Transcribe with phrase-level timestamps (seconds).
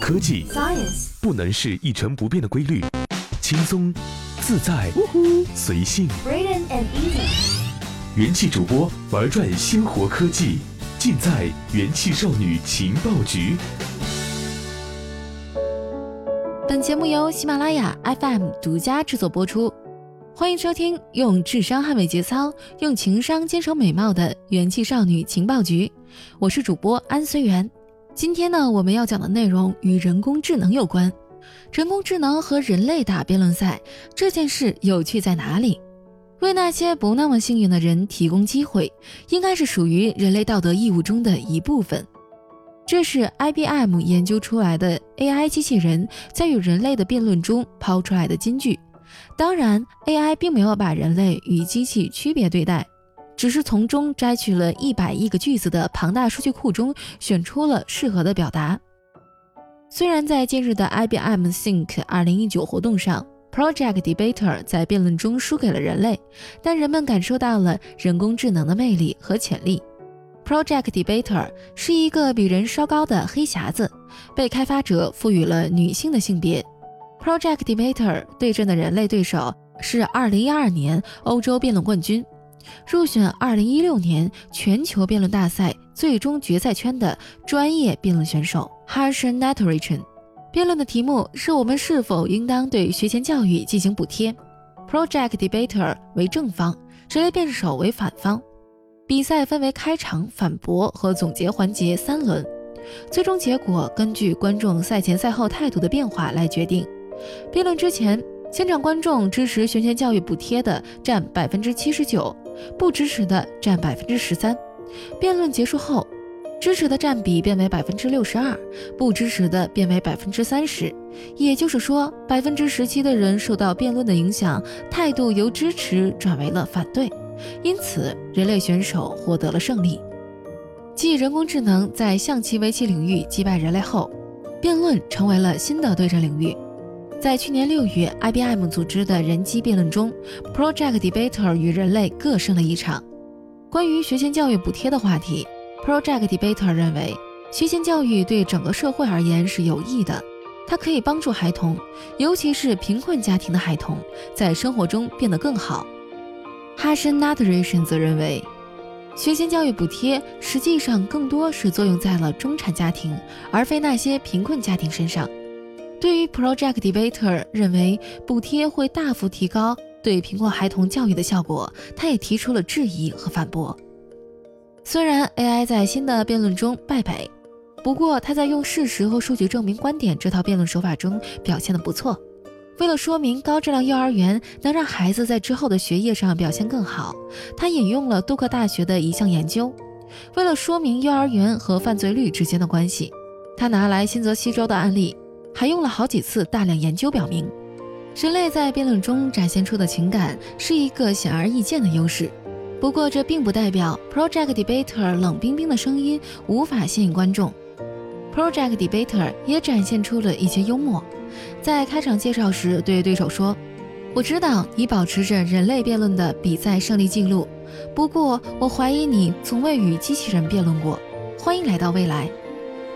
[0.00, 2.80] 科技 Science，不能是一成不变的规律，
[3.40, 3.92] 轻松、
[4.40, 4.90] 自在、
[5.54, 6.08] 随性。
[6.26, 10.58] Braden and Easy，元气主播玩转鲜活科技，
[10.98, 13.56] 尽在元气少女情报局。
[16.68, 19.72] 本节目由喜马拉雅 FM 独家制作播出，
[20.34, 25.90] 欢迎收听用智商捍卫节操，用情商坚守美貌的元气少女情报局。
[26.38, 27.70] 我是主播安随缘。
[28.14, 31.10] 今天呢，我们要讲的内容与人工智能有关。
[31.72, 33.80] 人工智能和人类打辩论赛
[34.14, 35.80] 这件事有趣在哪里？
[36.40, 38.92] 为那些不那么幸运的人提供机会，
[39.30, 42.06] 应该是属于人类道德义务中的一部分。
[42.86, 48.78] 这是 IBM 研究出来的 AI 机器人在与人类的辩论中抛出来的金句。
[49.38, 52.86] 当然，AI 并没有把人类与机器区别对待，
[53.36, 58.78] 只是从中摘取了一百亿个句子的庞大数据库中选出了适合的表达。
[59.90, 66.18] 虽然在近日的 IBM Think 2019活动上，Project Debater 在辩论中输给了人类，
[66.62, 69.82] 但人们感受到了人工智能的魅力和潜力。
[70.44, 73.90] Project Debater 是一个比人稍高的黑匣子，
[74.34, 76.64] 被开发者赋予了女性的性别。
[77.22, 82.24] Project Debater 对阵的人类对手是2012年欧洲辩论冠军，
[82.86, 90.00] 入选2016年全球辩论大赛最终决赛圈的专业辩论选手 Harshan Natarajan。
[90.52, 94.34] 辩论的题目是我们是否应当对学前教育进行补贴。
[94.90, 96.76] Project Debater 为正方，
[97.08, 98.40] 职业辩手为反方。
[99.06, 102.44] 比赛分为开场、反驳和总结环节三轮，
[103.10, 106.86] 最终结果根据观众赛前赛后态度的变化来决定。
[107.50, 112.34] 辩论之前，现场观众支持学前教育补贴的占百分之七十九，
[112.78, 114.56] 不支持的占百分之十三。
[115.18, 116.06] 辩论结束后，
[116.60, 118.58] 支持的占比变为百分之六十二，
[118.96, 120.94] 不支持的变为百分之三十。
[121.36, 127.10] 也就是说，百分之十七的人受到辩论的影响，态度由支持转为了反对。
[127.62, 130.00] 因此，人类选手获得了胜利。
[130.94, 134.10] 继人工智能在象棋、围棋领域击败人类后，
[134.60, 136.56] 辩论成为了新的对战领域。
[137.22, 140.12] 在去年六月，IBM 组织的人机辩论中
[140.52, 143.00] ，Project Debater 与人类各胜了一场。
[143.70, 145.46] 关于学前教育补贴的话题
[145.86, 147.14] ，Project Debater 认为，
[147.52, 150.20] 学前教育对整个社会而言是有益的，
[150.66, 151.78] 它可以帮助孩童，
[152.18, 153.98] 尤其是贫困家庭的孩童，
[154.34, 155.86] 在生活中变得更好。
[156.76, 158.42] 哈申 Natarajan 则认为，
[159.14, 163.16] 学前教育补贴实际上更多是作用在了中产家庭，
[163.52, 165.28] 而非那些贫困家庭身上。
[166.02, 173.78] 对于 Project Debater 认为补贴会大幅提高对贫困孩童教育的效果，他也提出了质疑和反驳。
[174.82, 177.30] 虽然 AI 在新的辩论中败北，
[177.84, 182.20] 不过他在用事实和数据证明观点这套辩论手法中表现得不错。
[182.80, 187.14] 为了说明高质量幼儿园能让孩子在之后的学业上表现更好，
[187.56, 189.72] 他引用了杜克大学的一项研究。
[190.34, 193.12] 为了说明幼儿园和犯罪率之间的关系，
[193.56, 195.16] 他拿来新泽西州的案例，
[195.54, 197.48] 还用了好几次大量研究表明，
[198.16, 202.30] 人类在辩论中展现出的情感是一个显而易见的优势。
[202.80, 207.52] 不过，这并不代表 Project Debater 冷冰冰的声音无法吸引观众。
[208.34, 211.04] Project Debater 也展现出了一些幽默。
[211.60, 213.56] 在开场介绍时，对对手说
[214.14, 217.46] ：“我知道你保持着人类辩论的比赛胜利记录，
[217.94, 220.98] 不过我怀疑你从未与机器人辩论过。
[221.38, 222.28] 欢迎来到未来。”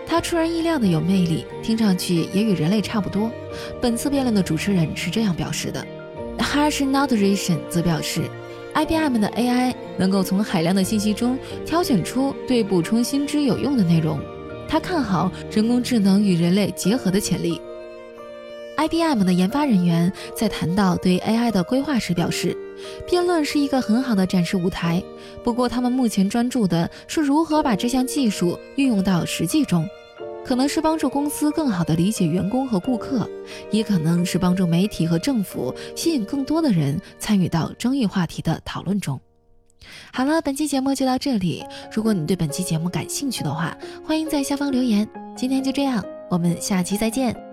[0.07, 3.29] 他出人意料的有魅力，听上去也与人类差不多。
[3.81, 5.85] 本次辩论的主持人是这样表示的
[6.37, 8.21] ：Harsh Natarajan 则表示
[8.73, 14.17] ，IBM 的 AI 能够从海量的信息中挑选出对补充新知有用的内容。
[14.69, 17.61] 他看好人工智能与人类结合的潜力。
[18.77, 22.55] IBM 的研发人员在谈到对 AI 的规划时表示，
[23.09, 25.03] 辩论是一个很好的展示舞台。
[25.43, 29.87] 不过，他们目前专注的是如何把这项技术运用到实际中，
[30.47, 33.29] 可能是帮助公司更好地理解员工和顾客，
[33.69, 39.19] 也可能是帮助媒体和政府吸引更多的人参与到争议话题的讨论中。
[40.13, 41.65] 好了，本期节目就到这里。
[41.91, 45.05] 如果你对本期节目感兴趣的话，欢迎在下方留言。
[45.35, 47.46] 今天就这样，我们下期再见。